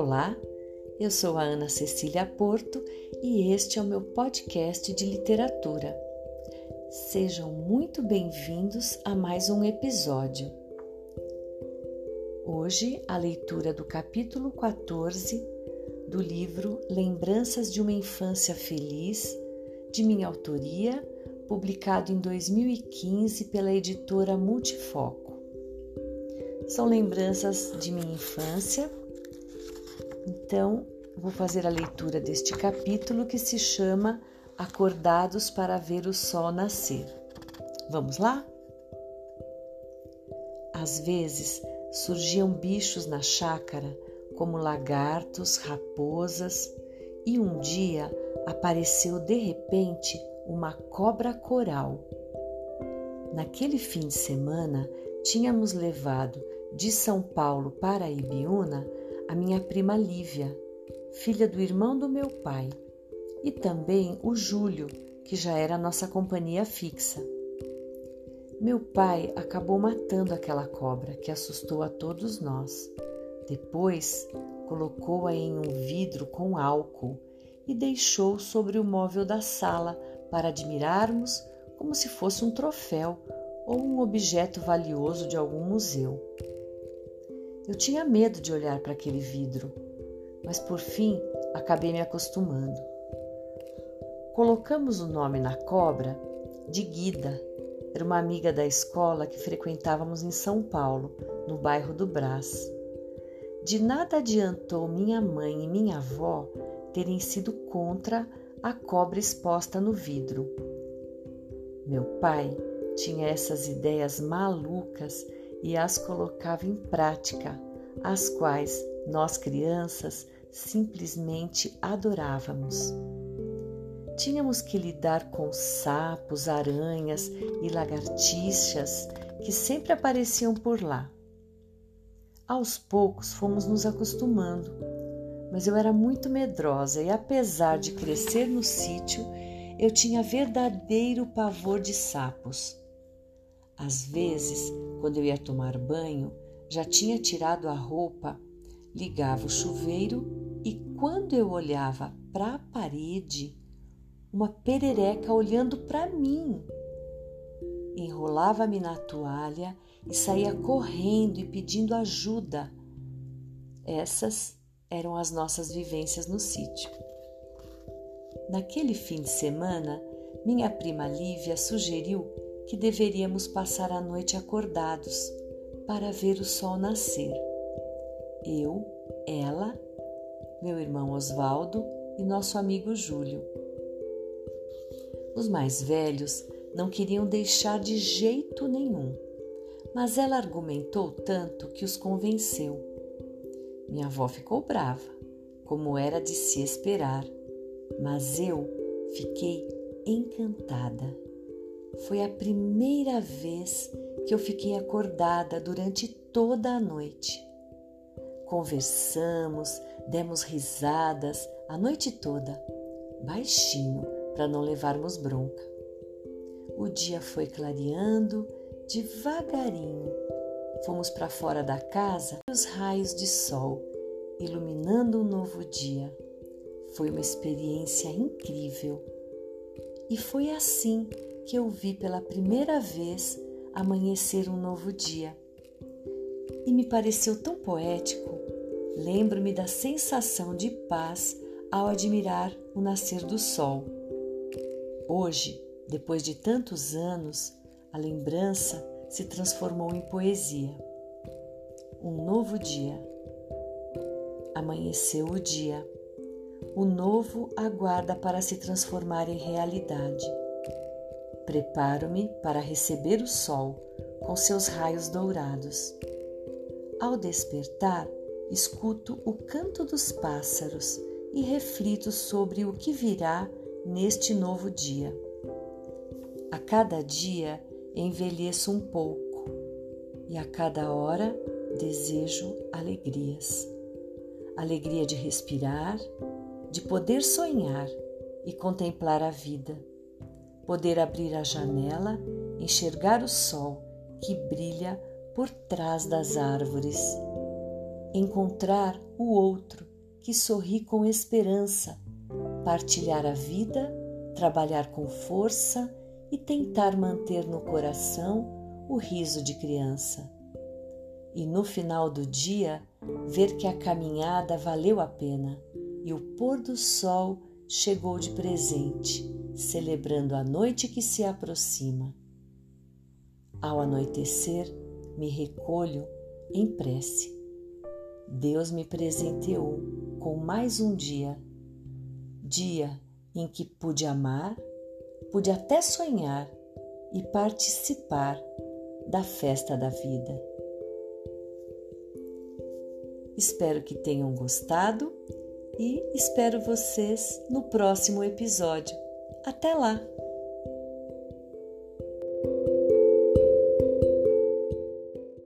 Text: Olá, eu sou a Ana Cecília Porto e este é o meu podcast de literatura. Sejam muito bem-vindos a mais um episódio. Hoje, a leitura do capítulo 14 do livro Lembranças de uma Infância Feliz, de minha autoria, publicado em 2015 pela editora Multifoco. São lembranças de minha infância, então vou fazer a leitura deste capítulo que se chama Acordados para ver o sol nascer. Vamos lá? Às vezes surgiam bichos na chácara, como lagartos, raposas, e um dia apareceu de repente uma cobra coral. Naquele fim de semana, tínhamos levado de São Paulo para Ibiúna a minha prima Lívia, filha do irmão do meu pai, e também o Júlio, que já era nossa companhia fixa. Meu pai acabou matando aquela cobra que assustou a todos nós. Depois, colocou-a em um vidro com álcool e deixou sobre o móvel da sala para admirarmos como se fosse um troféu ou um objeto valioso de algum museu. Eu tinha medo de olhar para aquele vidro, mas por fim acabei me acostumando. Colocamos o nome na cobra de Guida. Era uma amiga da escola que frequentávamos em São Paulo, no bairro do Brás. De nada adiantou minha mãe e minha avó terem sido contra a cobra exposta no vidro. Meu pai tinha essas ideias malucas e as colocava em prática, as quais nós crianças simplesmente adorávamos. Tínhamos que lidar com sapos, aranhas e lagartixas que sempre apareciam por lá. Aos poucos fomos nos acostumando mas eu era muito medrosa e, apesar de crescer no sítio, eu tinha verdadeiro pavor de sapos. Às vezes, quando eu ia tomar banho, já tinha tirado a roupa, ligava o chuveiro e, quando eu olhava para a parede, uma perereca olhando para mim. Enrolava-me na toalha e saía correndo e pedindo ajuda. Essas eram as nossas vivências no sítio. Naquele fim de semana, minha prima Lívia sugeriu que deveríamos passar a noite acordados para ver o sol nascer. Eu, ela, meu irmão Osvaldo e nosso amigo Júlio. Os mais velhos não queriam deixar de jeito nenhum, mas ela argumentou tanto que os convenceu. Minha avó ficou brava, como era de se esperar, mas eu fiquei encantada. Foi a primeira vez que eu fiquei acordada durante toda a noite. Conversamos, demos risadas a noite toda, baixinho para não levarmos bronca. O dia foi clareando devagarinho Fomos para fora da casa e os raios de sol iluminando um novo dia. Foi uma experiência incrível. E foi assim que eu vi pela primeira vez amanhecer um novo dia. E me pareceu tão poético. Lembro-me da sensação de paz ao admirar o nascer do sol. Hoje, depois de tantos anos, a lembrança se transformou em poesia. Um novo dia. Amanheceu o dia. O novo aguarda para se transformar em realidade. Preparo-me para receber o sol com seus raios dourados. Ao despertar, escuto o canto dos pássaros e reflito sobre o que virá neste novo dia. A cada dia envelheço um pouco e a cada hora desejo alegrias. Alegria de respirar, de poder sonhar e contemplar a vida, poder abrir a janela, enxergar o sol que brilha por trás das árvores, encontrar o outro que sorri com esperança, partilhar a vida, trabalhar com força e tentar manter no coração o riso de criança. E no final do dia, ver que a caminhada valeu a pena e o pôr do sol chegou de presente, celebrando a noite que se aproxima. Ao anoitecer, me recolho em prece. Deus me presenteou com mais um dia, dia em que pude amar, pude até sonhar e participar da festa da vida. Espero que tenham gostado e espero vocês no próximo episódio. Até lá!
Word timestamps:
Olá, 0.00 0.38
eu 1.00 1.10
sou 1.10 1.36
a 1.36 1.42
Ana 1.42 1.68
Cecília 1.68 2.24
Porto 2.24 2.80
e 3.20 3.52
este 3.52 3.80
é 3.80 3.82
o 3.82 3.84
meu 3.84 4.00
podcast 4.00 4.94
de 4.94 5.04
literatura. 5.04 5.92
Sejam 6.88 7.50
muito 7.50 8.00
bem-vindos 8.00 8.96
a 9.04 9.16
mais 9.16 9.50
um 9.50 9.64
episódio. 9.64 10.52
Hoje, 12.46 13.02
a 13.08 13.18
leitura 13.18 13.74
do 13.74 13.84
capítulo 13.84 14.52
14 14.52 15.44
do 16.06 16.22
livro 16.22 16.80
Lembranças 16.88 17.72
de 17.72 17.82
uma 17.82 17.90
Infância 17.90 18.54
Feliz, 18.54 19.36
de 19.90 20.04
minha 20.04 20.28
autoria, 20.28 21.02
publicado 21.48 22.12
em 22.12 22.20
2015 22.20 23.46
pela 23.46 23.72
editora 23.72 24.36
Multifoco. 24.36 25.36
São 26.68 26.86
lembranças 26.86 27.72
de 27.80 27.90
minha 27.90 28.14
infância, 28.14 28.88
então 30.28 30.86
vou 31.16 31.30
fazer 31.30 31.66
a 31.66 31.70
leitura 31.70 32.20
deste 32.20 32.52
capítulo 32.52 33.26
que 33.26 33.38
se 33.38 33.58
chama 33.58 34.20
Acordados 34.56 35.50
para 35.50 35.78
ver 35.78 36.06
o 36.06 36.12
sol 36.12 36.52
nascer. 36.52 37.06
Vamos 37.90 38.18
lá? 38.18 38.44
Às 40.74 41.00
vezes 41.00 41.62
surgiam 41.92 42.50
bichos 42.50 43.06
na 43.06 43.22
chácara, 43.22 43.96
como 44.36 44.56
lagartos, 44.56 45.56
raposas, 45.56 46.72
e 47.24 47.38
um 47.38 47.60
dia 47.60 48.10
apareceu 48.46 49.18
de 49.20 49.34
repente 49.34 50.20
uma 50.46 50.72
cobra 50.72 51.32
coral. 51.32 52.00
Naquele 53.32 53.78
fim 53.78 54.00
de 54.00 54.14
semana, 54.14 54.88
tínhamos 55.22 55.72
levado 55.72 56.42
de 56.72 56.90
São 56.92 57.22
Paulo 57.22 57.70
para 57.70 58.10
Ibiúna 58.10 58.86
a 59.28 59.34
minha 59.34 59.60
prima 59.60 59.94
Lívia, 59.94 60.56
filha 61.12 61.46
do 61.46 61.60
irmão 61.60 61.98
do 61.98 62.08
meu 62.08 62.28
pai, 62.28 62.70
e 63.44 63.52
também 63.52 64.18
o 64.22 64.34
Júlio, 64.34 64.86
que 65.22 65.36
já 65.36 65.56
era 65.58 65.76
nossa 65.76 66.08
companhia 66.08 66.64
fixa. 66.64 67.22
Meu 68.58 68.80
pai 68.80 69.30
acabou 69.36 69.78
matando 69.78 70.32
aquela 70.32 70.66
cobra 70.66 71.14
que 71.14 71.30
assustou 71.30 71.82
a 71.82 71.90
todos 71.90 72.40
nós. 72.40 72.90
Depois, 73.46 74.26
colocou-a 74.66 75.34
em 75.34 75.58
um 75.58 75.86
vidro 75.86 76.26
com 76.26 76.56
álcool 76.56 77.18
e 77.66 77.74
deixou 77.74 78.38
sobre 78.38 78.78
o 78.78 78.84
móvel 78.84 79.26
da 79.26 79.42
sala 79.42 79.94
para 80.30 80.48
admirarmos 80.48 81.44
como 81.76 81.94
se 81.94 82.08
fosse 82.08 82.44
um 82.44 82.50
troféu 82.50 83.18
ou 83.66 83.78
um 83.78 84.00
objeto 84.00 84.60
valioso 84.62 85.28
de 85.28 85.36
algum 85.36 85.64
museu. 85.64 86.18
Eu 87.68 87.74
tinha 87.74 88.02
medo 88.02 88.40
de 88.40 88.50
olhar 88.50 88.80
para 88.80 88.92
aquele 88.92 89.18
vidro, 89.18 89.70
mas 90.42 90.58
por 90.58 90.78
fim 90.78 91.20
acabei 91.52 91.92
me 91.92 92.00
acostumando. 92.00 92.80
Colocamos 94.34 95.02
o 95.02 95.06
nome 95.06 95.38
na 95.38 95.54
cobra 95.54 96.18
de 96.70 96.82
Guida. 96.82 97.38
Era 97.94 98.02
uma 98.02 98.18
amiga 98.18 98.54
da 98.54 98.64
escola 98.64 99.26
que 99.26 99.38
frequentávamos 99.38 100.22
em 100.22 100.30
São 100.30 100.62
Paulo, 100.62 101.14
no 101.46 101.58
bairro 101.58 101.92
do 101.92 102.06
Brás. 102.06 102.72
De 103.64 103.82
nada 103.82 104.16
adiantou 104.16 104.88
minha 104.88 105.20
mãe 105.20 105.62
e 105.62 105.68
minha 105.68 105.98
avó 105.98 106.48
terem 106.94 107.20
sido 107.20 107.52
contra 107.52 108.26
a 108.62 108.72
cobra 108.72 109.18
exposta 109.18 109.78
no 109.78 109.92
vidro. 109.92 110.48
Meu 111.86 112.04
pai 112.18 112.56
tinha 112.96 113.28
essas 113.28 113.68
ideias 113.68 114.20
malucas 114.20 115.26
e 115.62 115.76
as 115.76 115.98
colocava 115.98 116.66
em 116.66 116.74
prática, 116.74 117.58
as 118.02 118.28
quais 118.28 118.84
nós 119.06 119.36
crianças 119.36 120.26
simplesmente 120.50 121.76
adorávamos. 121.82 122.92
Tínhamos 124.16 124.60
que 124.60 124.78
lidar 124.78 125.30
com 125.30 125.52
sapos, 125.52 126.48
aranhas 126.48 127.28
e 127.62 127.68
lagartixas 127.68 129.08
que 129.44 129.52
sempre 129.52 129.92
apareciam 129.92 130.54
por 130.54 130.82
lá. 130.82 131.10
Aos 132.46 132.78
poucos 132.78 133.34
fomos 133.34 133.66
nos 133.66 133.86
acostumando 133.86 134.72
mas 135.50 135.66
eu 135.66 135.76
era 135.76 135.92
muito 135.92 136.28
medrosa 136.28 137.02
e, 137.02 137.10
apesar 137.10 137.78
de 137.78 137.92
crescer 137.92 138.46
no 138.46 138.62
sítio, 138.62 139.26
eu 139.78 139.90
tinha 139.90 140.22
verdadeiro 140.22 141.26
pavor 141.26 141.80
de 141.80 141.94
sapos. 141.94 142.78
Às 143.78 144.06
vezes, 144.06 144.72
quando 145.00 145.18
eu 145.18 145.24
ia 145.24 145.38
tomar 145.38 145.78
banho, 145.78 146.32
já 146.68 146.84
tinha 146.84 147.16
tirado 147.16 147.68
a 147.68 147.74
roupa, 147.74 148.38
ligava 148.92 149.46
o 149.46 149.48
chuveiro 149.48 150.60
e, 150.64 150.74
quando 150.98 151.34
eu 151.34 151.48
olhava 151.48 152.12
para 152.32 152.56
a 152.56 152.58
parede, 152.58 153.56
uma 154.32 154.48
perereca 154.48 155.32
olhando 155.32 155.78
para 155.78 156.08
mim. 156.08 156.60
Enrolava-me 157.96 158.80
na 158.80 158.96
toalha 158.96 159.76
e 160.08 160.14
saía 160.14 160.54
correndo 160.54 161.38
e 161.38 161.44
pedindo 161.44 161.94
ajuda. 161.94 162.72
Essas 163.84 164.58
eram 164.90 165.14
as 165.14 165.30
nossas 165.30 165.72
vivências 165.72 166.26
no 166.26 166.40
sítio. 166.40 166.90
Naquele 168.50 168.94
fim 168.94 169.22
de 169.22 169.28
semana, 169.28 170.02
minha 170.44 170.68
prima 170.68 171.06
Lívia 171.06 171.56
sugeriu 171.56 172.26
que 172.68 172.76
deveríamos 172.76 173.48
passar 173.48 173.90
a 173.90 174.00
noite 174.00 174.36
acordados 174.36 175.32
para 175.86 176.12
ver 176.12 176.38
o 176.38 176.44
sol 176.44 176.76
nascer. 176.76 177.32
Eu, 178.44 178.84
ela, 179.26 179.74
meu 180.62 180.78
irmão 180.78 181.12
Osvaldo 181.12 181.82
e 182.18 182.22
nosso 182.22 182.58
amigo 182.58 182.94
Júlio. 182.94 183.42
Os 185.34 185.48
mais 185.48 185.82
velhos 185.82 186.44
não 186.74 186.90
queriam 186.90 187.26
deixar 187.26 187.80
de 187.80 187.96
jeito 187.96 188.68
nenhum, 188.68 189.16
mas 189.94 190.18
ela 190.18 190.36
argumentou 190.36 191.10
tanto 191.12 191.68
que 191.68 191.86
os 191.86 191.96
convenceu. 191.96 192.78
Minha 193.88 194.06
avó 194.06 194.28
ficou 194.28 194.60
brava, 194.60 195.08
como 195.64 195.96
era 195.96 196.20
de 196.20 196.34
se 196.34 196.62
esperar, 196.62 197.24
mas 197.98 198.38
eu 198.38 198.68
fiquei 199.14 199.66
encantada. 200.04 201.27
Foi 202.06 202.22
a 202.22 202.28
primeira 202.28 203.20
vez 203.20 203.90
que 204.26 204.34
eu 204.34 204.38
fiquei 204.38 204.76
acordada 204.76 205.60
durante 205.60 206.08
toda 206.08 206.70
a 206.70 206.80
noite. 206.80 207.44
Conversamos, 208.46 209.80
demos 210.06 210.42
risadas 210.42 211.48
a 211.68 211.76
noite 211.76 212.12
toda, 212.12 212.60
baixinho 213.22 214.06
para 214.34 214.48
não 214.48 214.60
levarmos 214.60 215.16
bronca. 215.16 215.62
O 216.76 216.88
dia 216.88 217.20
foi 217.20 217.46
clareando 217.46 218.46
devagarinho 218.86 220.12
Fomos 220.84 221.10
para 221.10 221.28
fora 221.28 221.62
da 221.62 221.78
casa 221.78 222.38
e 222.48 222.52
os 222.52 222.64
raios 222.64 223.14
de 223.14 223.26
sol 223.26 223.82
iluminando 224.38 225.20
um 225.20 225.24
novo 225.24 225.64
dia. 225.64 226.16
Foi 226.94 227.10
uma 227.10 227.20
experiência 227.20 228.08
incrível. 228.08 229.02
E 230.08 230.16
foi 230.16 230.50
assim 230.50 231.08
que 231.48 231.56
eu 231.56 231.66
vi 231.70 231.94
pela 231.94 232.20
primeira 232.20 232.78
vez 232.78 233.40
amanhecer 233.72 234.50
um 234.50 234.56
novo 234.56 234.92
dia. 234.92 235.34
E 236.66 236.70
me 236.70 236.84
pareceu 236.84 237.42
tão 237.42 237.54
poético. 237.54 238.38
Lembro-me 238.98 239.54
da 239.54 239.66
sensação 239.66 240.54
de 240.54 240.68
paz 240.68 241.40
ao 241.72 241.86
admirar 241.86 242.54
o 242.74 242.82
nascer 242.82 243.24
do 243.24 243.38
sol. 243.38 243.86
Hoje, 245.08 245.58
depois 245.88 246.22
de 246.22 246.34
tantos 246.34 246.94
anos, 246.94 247.56
a 247.94 247.96
lembrança 247.96 248.86
se 249.08 249.24
transformou 249.24 249.94
em 249.94 250.02
poesia. 250.02 250.76
Um 252.02 252.26
novo 252.26 252.58
dia. 252.58 253.02
Amanheceu 254.54 255.24
o 255.24 255.40
dia. 255.40 255.88
O 256.76 256.84
novo 256.84 257.48
aguarda 257.56 258.14
para 258.14 258.42
se 258.42 258.58
transformar 258.58 259.30
em 259.30 259.38
realidade. 259.38 260.26
Preparo-me 261.48 262.28
para 262.42 262.60
receber 262.60 263.22
o 263.22 263.26
sol 263.26 263.74
com 264.20 264.36
seus 264.36 264.66
raios 264.66 265.08
dourados. 265.08 265.94
Ao 267.00 267.16
despertar, 267.16 268.06
escuto 268.50 269.18
o 269.24 269.32
canto 269.32 269.82
dos 269.86 270.12
pássaros 270.12 271.00
e 271.32 271.40
reflito 271.40 272.12
sobre 272.12 272.66
o 272.66 272.74
que 272.74 272.92
virá 272.92 273.50
neste 273.86 274.34
novo 274.34 274.70
dia. 274.70 275.10
A 276.50 276.58
cada 276.58 277.02
dia 277.02 277.58
envelheço 277.94 278.70
um 278.70 278.80
pouco 278.80 279.46
e 280.28 280.36
a 280.36 280.44
cada 280.44 280.92
hora 280.92 281.34
desejo 281.80 282.54
alegrias. 282.70 283.66
Alegria 284.54 285.06
de 285.06 285.14
respirar, 285.14 285.98
de 286.70 286.82
poder 286.82 287.22
sonhar 287.22 287.88
e 288.44 288.52
contemplar 288.52 289.22
a 289.22 289.30
vida, 289.30 289.74
poder 290.68 291.00
abrir 291.00 291.34
a 291.34 291.42
janela, 291.42 292.20
enxergar 292.60 293.22
o 293.22 293.28
sol 293.28 293.82
que 294.20 294.34
brilha 294.50 295.00
por 295.34 295.48
trás 295.48 296.04
das 296.04 296.36
árvores, 296.36 297.00
encontrar 298.12 299.00
o 299.16 299.32
outro 299.32 299.86
que 300.20 300.34
sorri 300.34 300.80
com 300.80 301.06
esperança, 301.06 301.98
partilhar 302.66 303.24
a 303.24 303.32
vida, 303.32 303.90
trabalhar 304.34 304.90
com 304.90 305.08
força 305.08 305.90
e 306.30 306.36
tentar 306.36 306.94
manter 306.94 307.46
no 307.46 307.62
coração 307.62 308.86
o 308.90 308.98
riso 308.98 309.42
de 309.42 309.54
criança. 309.54 310.30
E 311.34 311.46
no 311.46 311.64
final 311.64 312.10
do 312.10 312.26
dia, 312.26 312.82
ver 313.26 313.56
que 313.56 313.66
a 313.66 313.74
caminhada 313.74 314.58
valeu 314.58 315.00
a 315.00 315.06
pena 315.06 315.58
e 316.04 316.12
o 316.12 316.20
pôr 316.36 316.60
do 316.60 316.76
sol 316.76 317.38
chegou 317.68 318.18
de 318.18 318.30
presente, 318.30 319.30
celebrando 319.54 320.34
a 320.34 320.42
noite 320.42 320.88
que 320.88 321.02
se 321.02 321.22
aproxima. 321.22 322.14
Ao 323.60 323.78
anoitecer, 323.78 324.66
me 325.18 325.28
recolho 325.28 326.06
em 326.50 326.66
prece. 326.66 327.36
Deus 328.26 328.70
me 328.70 328.86
presenteou 328.86 329.80
com 330.18 330.36
mais 330.36 330.80
um 330.80 330.96
dia, 330.96 331.38
dia 332.42 332.98
em 333.34 333.46
que 333.46 333.66
pude 333.66 334.06
amar, 334.06 334.56
pude 335.30 335.50
até 335.50 335.82
sonhar 335.82 336.50
e 337.12 337.22
participar 337.24 338.40
da 339.08 339.22
festa 339.22 339.76
da 339.76 339.90
vida. 339.90 340.42
Espero 343.36 343.82
que 343.82 343.94
tenham 343.94 344.34
gostado 344.34 345.17
e 345.78 346.02
espero 346.14 346.60
vocês 346.60 347.40
no 347.48 347.62
próximo 347.62 348.24
episódio. 348.24 348.96
Até 349.44 349.74
lá! 349.74 350.00